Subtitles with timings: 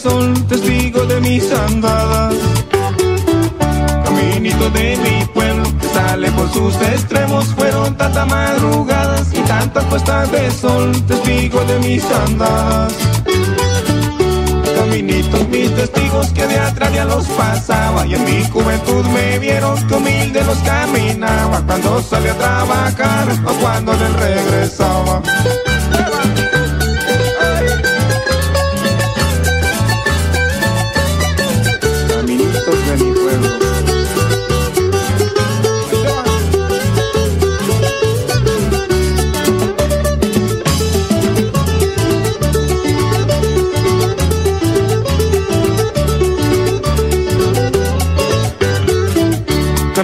[0.00, 2.34] Sol, testigo de mis andadas.
[4.04, 10.30] Caminito de mi pueblo que sale por sus extremos, fueron tantas madrugadas y tantas puestas
[10.32, 13.19] de sol, testigo de mis andadas.
[15.10, 19.88] Caminitos, mis testigos que de atrás ya los pasaba y en mi juventud me vieron
[19.88, 25.20] que humilde los caminaba cuando salía a trabajar o cuando les regresaba.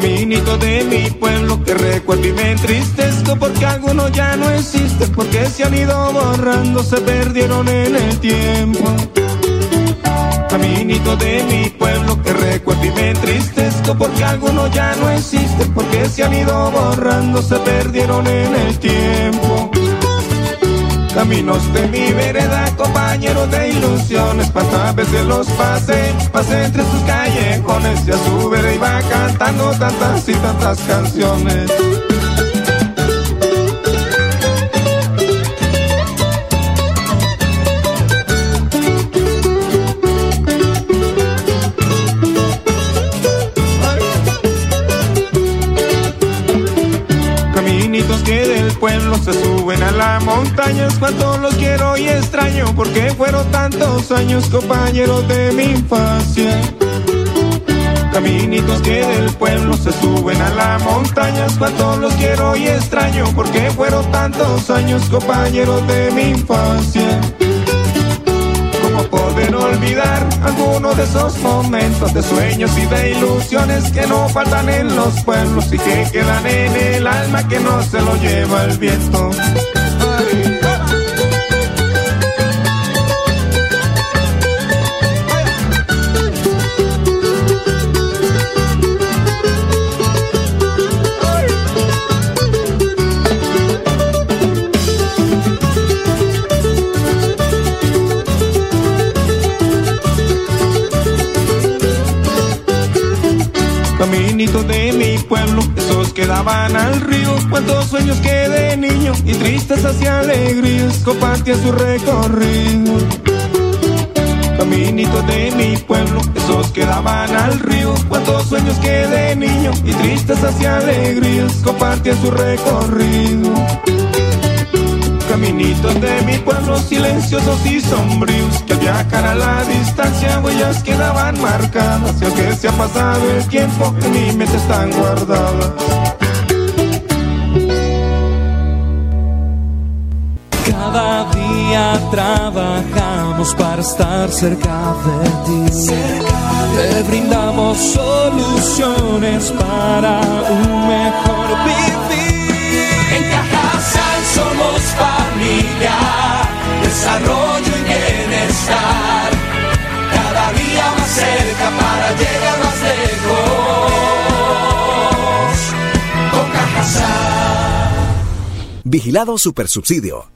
[0.00, 5.46] Caminito de mi pueblo que recuerdo y me entristezco porque algunos ya no existen, porque
[5.46, 8.84] se han ido borrando, se perdieron en el tiempo.
[10.50, 16.06] Caminito de mi pueblo que recuerdo y me entristezco porque algunos ya no existen, porque
[16.10, 19.70] se han ido borrando, se perdieron en el tiempo.
[21.16, 28.06] Caminos de mi vereda, compañeros de ilusiones, cuántas veces los pasé, pasé entre sus callejones
[28.06, 31.72] y a su vereda iba cantando tantas y tantas canciones.
[49.18, 50.86] Se suben a la montaña,
[55.76, 56.56] es.
[58.12, 63.24] Caminitos que del pueblo se suben a la montaña, es cuando los quiero y extraño,
[63.34, 67.20] porque fueron tantos años compañeros de mi infancia
[69.08, 74.94] poder olvidar algunos de esos momentos de sueños y de ilusiones que no faltan en
[74.94, 79.30] los pueblos y que quedan en el alma que no se lo lleva el viento.
[104.36, 109.96] De mi pueblo, esos que daban al río, cuántos sueños que de niño y tristezas
[110.02, 112.98] y alegrías compartía su recorrido.
[114.58, 119.92] Caminitos de mi pueblo, esos que daban al río, cuántos sueños que de niño y
[119.92, 123.54] tristezas y alegrías compartía su recorrido
[125.36, 131.38] caminitos de mi pueblo silenciosos y sombríos que al viajar a la distancia huellas quedaban
[131.42, 135.72] marcadas y aunque se ha pasado el tiempo en mi mente están guardadas.
[140.70, 145.92] Cada día trabajamos para estar cerca de ti.
[146.76, 151.95] Te brindamos soluciones para un mejor vivir.
[157.18, 159.30] Desarrollo y bienestar.
[160.12, 163.90] Cada día más cerca para llegar más lejos.
[166.32, 166.46] Con.
[168.84, 170.35] Vigilado Supersubsidio.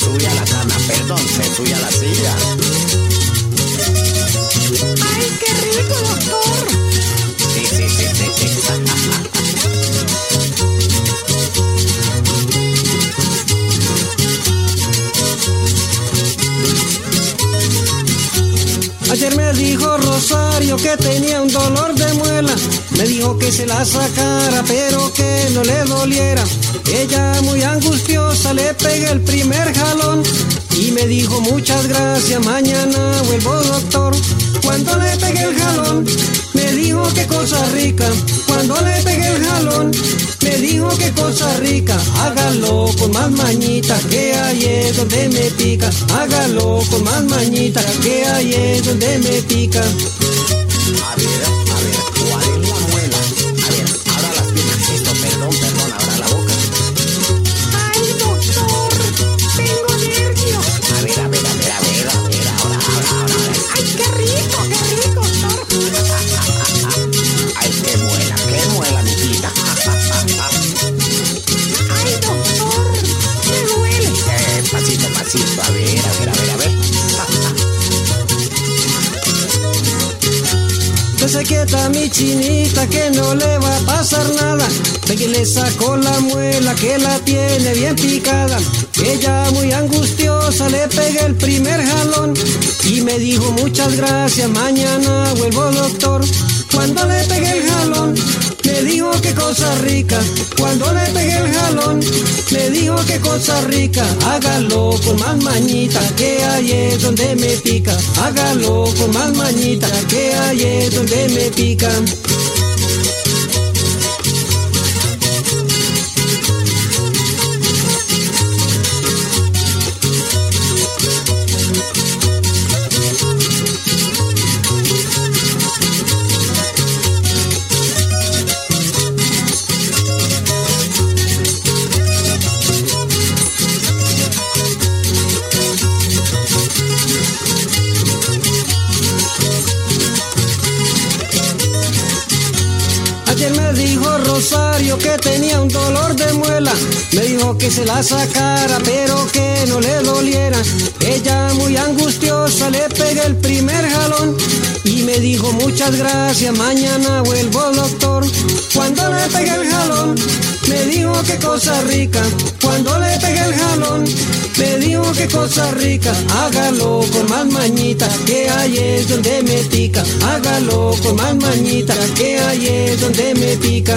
[0.00, 2.34] sube a la cama, perdón, se sube a la silla.
[5.12, 6.64] ¡Ay, qué rico, doctor!
[7.52, 8.60] Sí, sí, sí, sí, sí.
[19.10, 22.54] Ayer me dijo Rosario que tenía un dolor de muela
[23.00, 26.44] me dijo que se la sacara, pero que no le doliera.
[26.92, 30.22] Ella muy angustiosa le pegué el primer jalón
[30.78, 34.14] y me dijo muchas gracias, mañana vuelvo doctor.
[34.62, 36.06] Cuando le pegué el jalón,
[36.52, 38.06] me dijo qué cosa rica.
[38.46, 39.92] Cuando le pegué el jalón,
[40.42, 41.96] me dijo qué cosa rica.
[42.18, 45.88] Hágalo con más mañita, que ahí es donde me pica.
[46.18, 49.82] Hágalo con más mañita, que ahí es donde me pica.
[81.50, 84.66] Quieta mi chinita que no le va a pasar nada.
[85.06, 88.58] Que le sacó la muela que la tiene bien picada.
[89.04, 92.32] Ella muy angustiosa le pegué el primer jalón
[92.88, 96.24] y me dijo muchas gracias, mañana vuelvo doctor.
[96.72, 98.14] Cuando le pegué el jalón,
[98.70, 100.18] me dijo qué cosa rica.
[100.56, 102.00] Cuando le pegué el jalón,
[102.50, 104.04] me dijo qué cosa rica.
[104.26, 107.96] Hágalo con más mañita, que ahí es donde me pica.
[108.22, 111.90] Hágalo con más mañita, que ahí es donde me pica.
[147.12, 150.60] Me dijo que se la sacara, pero que no le doliera.
[151.00, 154.36] Ella muy angustiosa le pegué el primer jalón
[154.84, 158.24] y me dijo muchas gracias, mañana vuelvo doctor.
[158.74, 160.14] Cuando le pegué el jalón,
[160.68, 162.22] me dijo qué cosa rica.
[162.62, 164.04] Cuando le pegué el jalón,
[164.58, 166.12] me dijo qué cosa rica.
[166.30, 170.04] Hágalo con más mañita, que ahí es donde me pica.
[170.22, 173.96] Hágalo con más mañita, que ahí es donde me pica.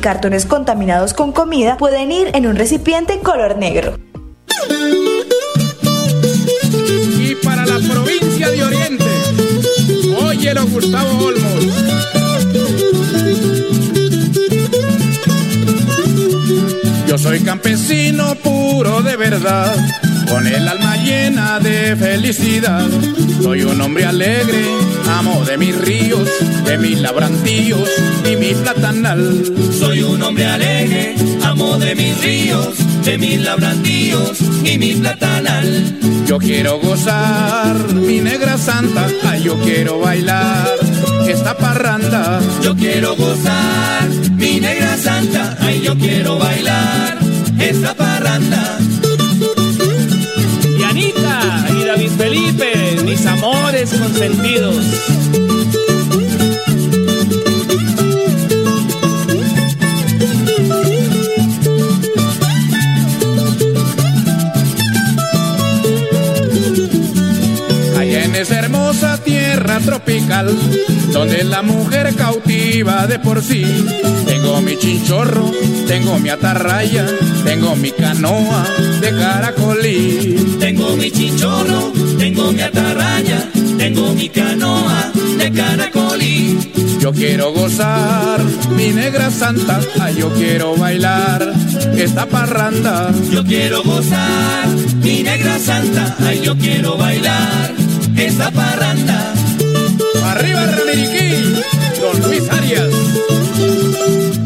[0.01, 3.97] cartones contaminados con comida pueden ir en un recipiente color negro.
[7.19, 9.05] Y para la provincia de Oriente,
[10.21, 11.65] óyelo Gustavo Olmos.
[17.07, 19.75] Yo soy campesino puro de verdad,
[20.31, 22.87] con el alma llena de felicidad.
[23.43, 24.63] Soy un hombre alegre,
[25.09, 26.27] amo de mis ríos,
[26.63, 27.89] de mis labrantíos
[28.23, 29.43] y mi platanal.
[29.77, 32.69] Soy un hombre alegre, amo de mis ríos,
[33.03, 35.97] de mis labrantíos y mi platanal.
[36.25, 40.65] Yo quiero gozar mi negra santa, ay, yo quiero bailar
[41.27, 42.39] esta parranda.
[42.63, 44.07] Yo quiero gozar
[44.37, 47.19] mi negra santa, ay, yo quiero bailar
[47.59, 48.77] esta parranda.
[52.21, 54.85] Felipe, mis amores consentidos.
[71.11, 73.65] Donde la mujer cautiva de por sí.
[74.25, 75.51] Tengo mi chinchorro,
[75.87, 77.05] tengo mi atarraya,
[77.43, 78.65] tengo mi canoa
[78.99, 80.57] de caracolí.
[80.59, 86.57] Tengo mi chinchorro, tengo mi atarraya, tengo mi canoa de caracolí.
[86.99, 88.39] Yo quiero gozar,
[88.77, 91.51] mi negra santa, ay, yo quiero bailar
[91.95, 93.11] esta parranda.
[93.31, 94.67] Yo quiero gozar,
[95.01, 97.73] mi negra santa, ay, yo quiero bailar
[98.15, 99.33] esta parranda.
[100.23, 101.61] Arriba Ramiriquí,
[101.99, 104.40] don Luis Arias.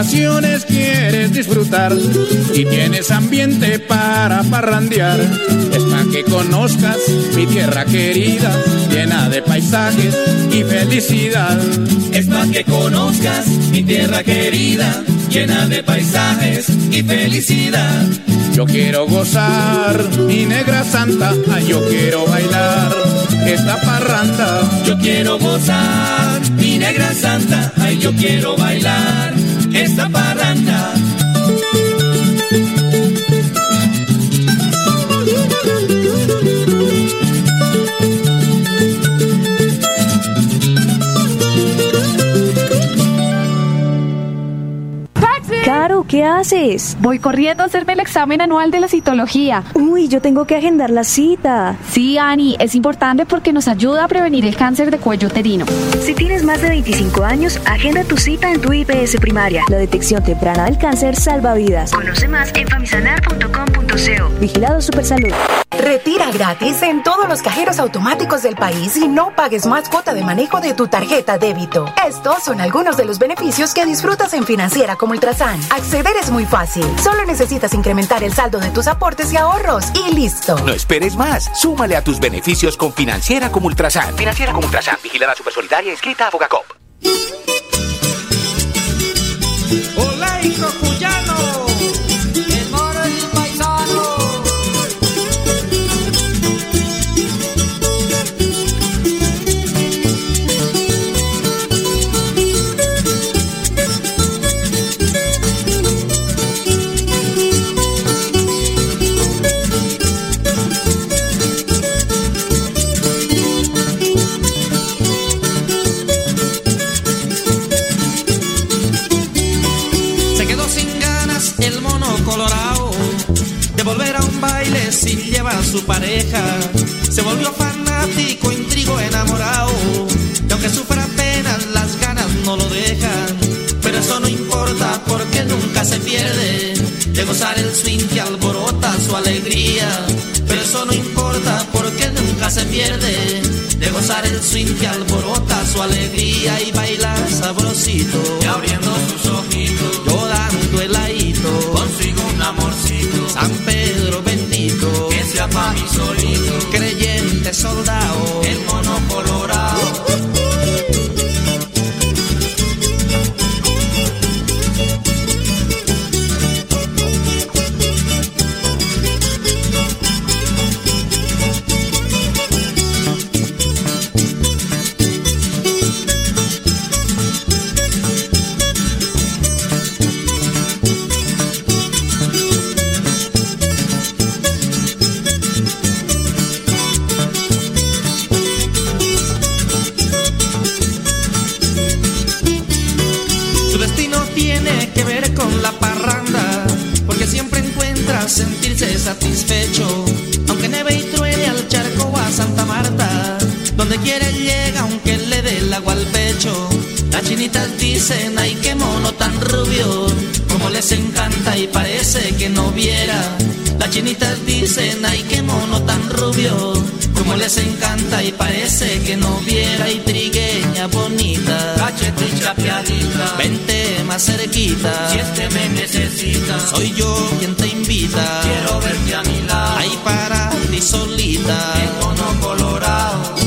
[0.00, 1.92] Vacaciones quieres disfrutar
[2.54, 6.96] y tienes ambiente para parrandear, es para que conozcas
[7.36, 8.50] mi tierra querida,
[8.90, 10.16] llena de paisajes
[10.52, 11.60] y felicidad.
[12.14, 18.06] Es para que conozcas mi tierra querida, llena de paisajes y felicidad.
[18.54, 22.96] Yo quiero gozar, mi negra santa, ay, yo quiero bailar
[23.44, 24.62] esta parranda.
[24.86, 29.39] Yo quiero gozar, mi negra santa, ay, yo quiero bailar
[29.72, 30.94] esta parranda.
[45.64, 46.59] Caro, ¿qué haces?
[46.98, 49.64] Voy corriendo a hacerme el examen anual de la citología.
[49.72, 51.76] Uy, yo tengo que agendar la cita.
[51.90, 55.64] Sí, Ani, es importante porque nos ayuda a prevenir el cáncer de cuello uterino.
[56.02, 59.64] Si tienes más de 25 años, agenda tu cita en tu IPS primaria.
[59.70, 61.92] La detección temprana del cáncer salva vidas.
[61.92, 64.38] Conoce más en famisanar.com.co.
[64.38, 65.32] Vigilado Supersalud.
[65.78, 70.22] Retira gratis en todos los cajeros automáticos del país y no pagues más cuota de
[70.22, 71.86] manejo de tu tarjeta débito.
[72.06, 75.58] Estos son algunos de los beneficios que disfrutas en Financiera como Ultrasan.
[75.70, 76.84] Acceder es muy fácil.
[77.02, 80.58] Solo necesitas incrementar el saldo de tus aportes y ahorros y listo.
[80.58, 81.50] No esperes más.
[81.58, 84.16] Súmale a tus beneficios con Financiera como Ultrasan.
[84.16, 84.98] Financiera como Ultrasan.
[85.02, 86.66] Vigilada Supersolidaria inscrita a Fogacop.
[89.96, 90.66] Hola, hijo
[136.20, 136.74] pierde
[137.14, 139.88] de gozar el swing que alborota su alegría.
[140.46, 143.42] Pero eso no importa porque nunca se pierde
[143.78, 148.18] de gozar el swing que alborota su alegría y bailar sabrosito.
[148.42, 153.28] Y abriendo sus ojitos, yo dando el ladito, consigo un amorcito.
[153.28, 156.70] San Pedro bendito, que sea pa' mí solito.
[156.70, 157.99] creyente soldado,
[199.10, 200.04] satisfecho,
[200.48, 203.38] aunque neve y truene al charco a Santa Marta,
[203.74, 206.52] donde quiere llega aunque le dé el agua al pecho.
[207.10, 210.06] Las chinitas dicen, ay qué mono tan rubio,
[210.48, 213.20] como les encanta y parece que no viera.
[213.80, 216.54] Las chinitas dicen, ay qué mono tan rubio,
[217.20, 221.74] como les encanta y parece que no viera y trigueña bonita.
[221.76, 223.34] Cachete y chapeadita.
[223.36, 225.10] Vente más cerquita.
[225.10, 228.40] Si este me necesita, Soy yo quien te invita.
[228.42, 229.76] quiero verte a mi lado.
[229.78, 231.74] Ahí para ti solita.
[231.82, 233.39] El mono colorado.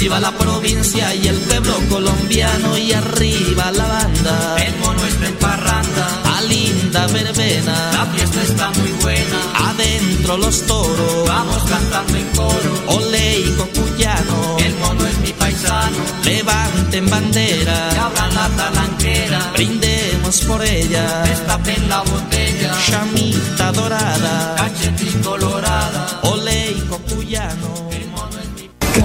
[0.00, 2.78] Viva la provincia y el pueblo colombiano.
[2.78, 4.56] Y arriba la banda.
[4.56, 6.22] El mono está en parranda.
[6.24, 7.90] A linda verbena.
[7.92, 9.38] La fiesta está muy buena.
[9.68, 11.28] Adentro los toros.
[11.28, 12.82] Vamos cantando en coro.
[12.86, 14.56] Ole y cocuyano.
[14.60, 15.98] El mono es mi paisano.
[16.24, 17.90] Levanten bandera.
[17.92, 19.52] Que abran la talanquera.
[19.52, 21.24] Brindemos por ella.
[21.24, 22.72] Destapen la botella.
[22.86, 24.54] Chamita dorada.
[24.56, 25.59] Cachetín colorada.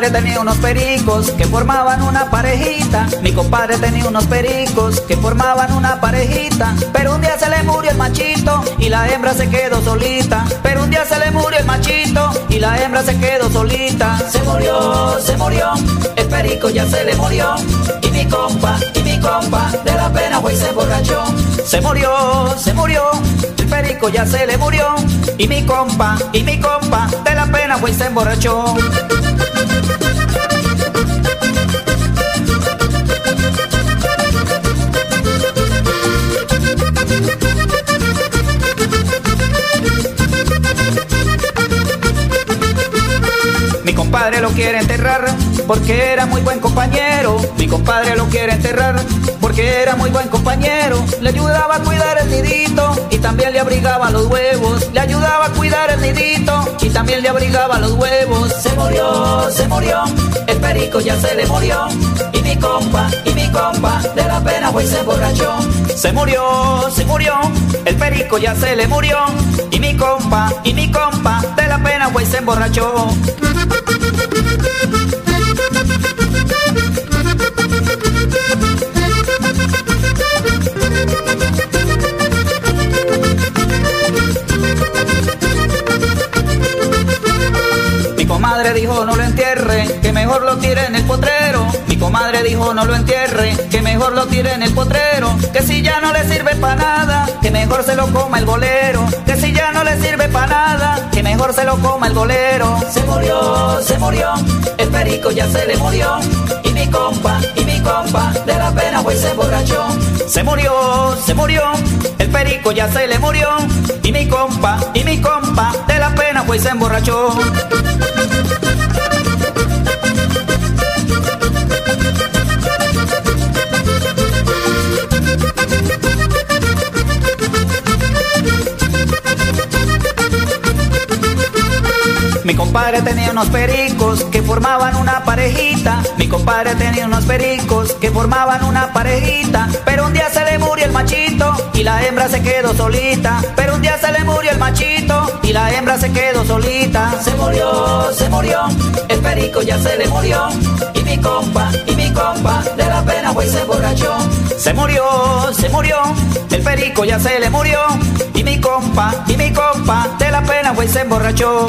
[0.00, 3.06] Compadre tenía unos pericos que formaban una parejita.
[3.20, 6.74] Mi compadre tenía unos pericos que formaban una parejita.
[6.90, 10.46] Pero un día se le murió el machito y la hembra se quedó solita.
[10.62, 14.18] Pero un día se le murió el machito y la hembra se quedó solita.
[14.30, 15.72] Se murió, se murió,
[16.16, 17.56] el perico ya se le murió.
[18.00, 21.24] Y mi compa, y mi compa, de la pena fue y se emborrachó.
[21.66, 23.02] Se murió, se murió,
[23.58, 24.94] el perico ya se le murió.
[25.36, 28.76] Y mi compa, y mi compa, de la pena fue y se emborrachó.
[43.84, 45.24] Mi compadre lo quiere enterrar
[45.66, 47.36] porque era muy buen compañero.
[47.56, 49.00] Mi compadre lo quiere enterrar
[49.40, 51.04] porque era muy buen compañero.
[51.20, 54.92] Le ayudaba a cuidar el nidito y también le abrigaba los huevos.
[57.30, 58.52] Abrigaba los huevos.
[58.60, 60.02] Se murió, se murió,
[60.46, 61.88] el perico ya se le murió.
[62.32, 65.58] Y mi compa, y mi compa, de la pena fue se emborrachó.
[65.96, 67.34] Se murió, se murió,
[67.84, 69.18] el perico ya se le murió.
[69.70, 73.08] Y mi compa, y mi compa, de la pena fue se emborrachó.
[88.30, 91.66] Comadre dijo no lo entierre, que mejor lo tire en el potrero.
[91.88, 95.36] Mi comadre dijo no lo entierre, que mejor lo tire en el potrero.
[95.52, 99.04] Que si ya no le sirve para nada, que mejor se lo coma el golero.
[99.26, 102.78] Que si ya no le sirve para nada, que mejor se lo coma el golero.
[102.88, 104.32] Se murió, se murió,
[104.78, 106.20] el perico ya se le murió.
[106.80, 109.86] Mi compa, y mi compa, de la pena pues se emborrachó.
[110.26, 111.62] Se murió, se murió,
[112.18, 113.50] el perico ya se le murió.
[114.02, 117.36] Y mi compa, y mi compa, de la pena pues se emborrachó.
[132.50, 136.02] Mi compadre tenía unos pericos que formaban una parejita.
[136.18, 139.68] Mi compadre tenía unos pericos que formaban una parejita.
[139.84, 143.40] Pero un día se le murió el machito y la hembra se quedó solita.
[143.54, 147.22] Pero un día se le murió el machito y la hembra se quedó solita.
[147.22, 148.62] Se murió, se murió,
[149.08, 150.48] el perico ya se le murió.
[150.94, 154.18] Y mi compa, y mi compa, de la pena fue y se emborrachó.
[154.58, 155.04] Se murió,
[155.52, 155.98] se murió,
[156.50, 157.78] el perico ya se le murió.
[158.40, 161.68] Y mi compa, y mi compa, de la pena fue y se emborrachó.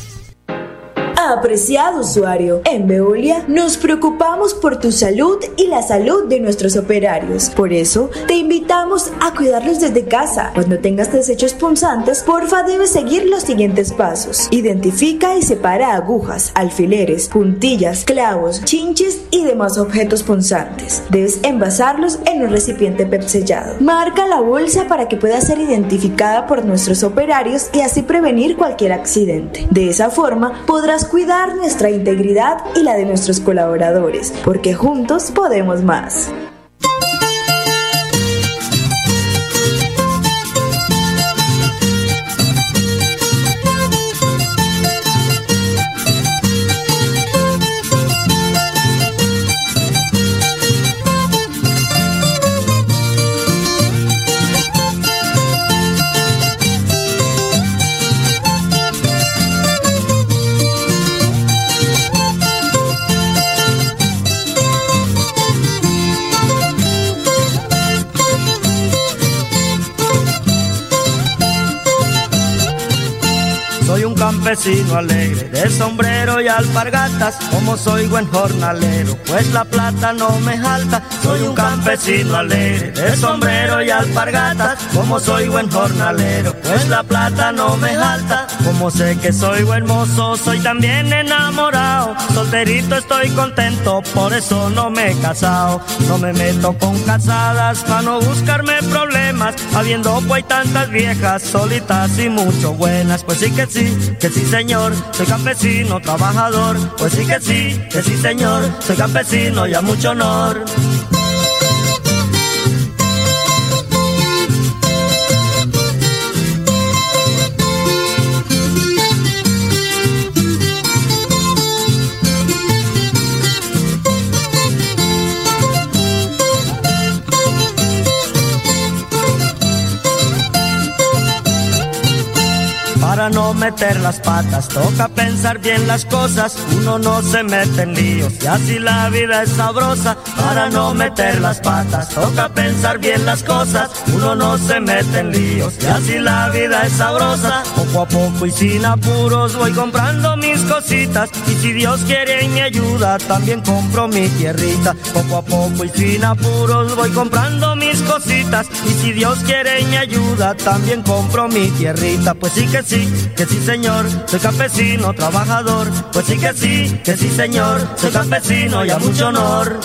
[1.31, 7.49] Apreciado usuario, en Veolia nos preocupamos por tu salud y la salud de nuestros operarios.
[7.51, 10.51] Por eso, te invitamos a cuidarlos desde casa.
[10.53, 14.49] Cuando tengas desechos punzantes, porfa debes seguir los siguientes pasos.
[14.51, 21.01] Identifica y separa agujas, alfileres, puntillas, clavos, chinches y demás objetos punzantes.
[21.11, 23.75] Debes envasarlos en un recipiente PEP sellado.
[23.79, 28.91] Marca la bolsa para que pueda ser identificada por nuestros operarios y así prevenir cualquier
[28.91, 29.65] accidente.
[29.69, 31.20] De esa forma, podrás cuidar
[31.55, 36.31] nuestra integridad y la de nuestros colaboradores, porque juntos podemos más.
[74.51, 80.57] Campesino alegre, de sombrero y alpargatas, como soy buen jornalero, pues la plata no me
[80.57, 81.01] jalta.
[81.23, 87.53] Soy un campesino alegre, de sombrero y alpargatas, como soy buen jornalero, pues la plata
[87.53, 88.47] no me jalta.
[88.65, 94.89] Como sé que soy buen mozo, soy también enamorado, solterito estoy contento, por eso no
[94.89, 95.79] me he casado.
[96.09, 102.27] No me meto con casadas para no buscarme problemas, habiendo pues tantas viejas, solitas y
[102.27, 107.39] mucho buenas, pues sí que sí, que sí señor, soy campesino, trabajador, pues sí que
[107.39, 110.63] sí, que sí señor, soy campesino y a mucho honor.
[133.53, 136.57] Meter las patas, toca pensar bien las cosas.
[136.77, 140.17] Uno no se mete en líos y así la vida es sabrosa.
[140.51, 143.89] Para no meter las patas, toca pensar bien las cosas.
[144.13, 147.63] Uno no se mete en líos y así la vida es sabrosa.
[147.73, 151.29] Poco a poco y sin apuros voy comprando mis cositas.
[151.47, 154.93] Y si Dios quiere y me ayuda, también compro mi tierrita.
[155.13, 158.67] Poco a poco y sin apuros voy comprando mis cositas.
[158.85, 162.33] Y si Dios quiere y me ayuda, también compro mi tierrita.
[162.33, 165.87] Pues sí que sí, que sí señor, soy campesino, trabajador.
[166.11, 169.79] Pues sí que sí, que sí señor, soy campesino y a mucho honor.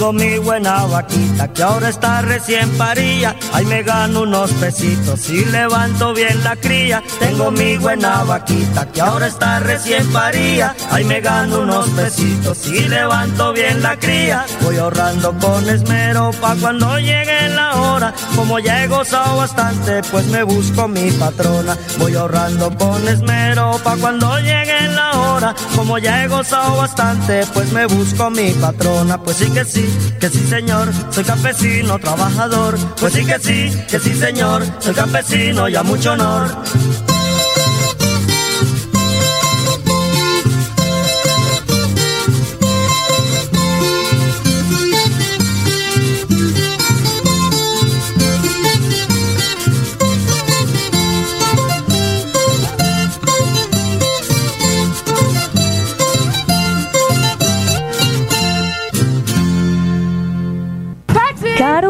[0.00, 3.36] Tengo mi buena vaquita que ahora está recién paría.
[3.52, 7.02] Ahí me gano unos pesitos y levanto bien la cría.
[7.18, 10.74] Tengo mi buena vaquita que ahora está recién paría.
[10.90, 14.46] Ahí me gano unos pesitos y levanto bien la cría.
[14.62, 18.14] Voy ahorrando con esmero pa' cuando llegue la hora.
[18.34, 21.76] Como ya he gozado bastante, pues me busco mi patrona.
[21.98, 25.54] Voy ahorrando con esmero pa' cuando llegue la hora.
[25.76, 29.22] Como ya he gozado bastante, pues me busco mi patrona.
[29.22, 32.78] Pues sí que sí, que sí señor, soy campesino, trabajador.
[32.98, 37.09] Pues sí que sí, que sí señor, soy campesino y a mucho honor.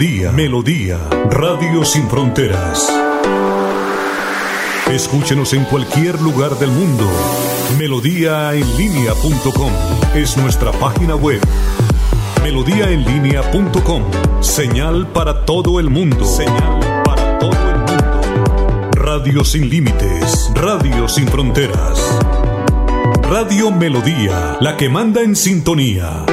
[0.00, 2.90] Melodía, Melodía, Radio Sin Fronteras.
[4.90, 7.04] Escúchenos en cualquier lugar del mundo.
[7.78, 9.70] Melodíaenlínea.com
[10.14, 11.42] es nuestra página web.
[12.42, 14.04] Melodíaenlínea.com,
[14.40, 16.24] señal para todo el mundo.
[16.24, 18.20] Señal para todo el mundo.
[18.92, 22.18] Radio sin límites, Radio sin fronteras.
[23.24, 26.24] Radio Melodía, la que manda en sintonía.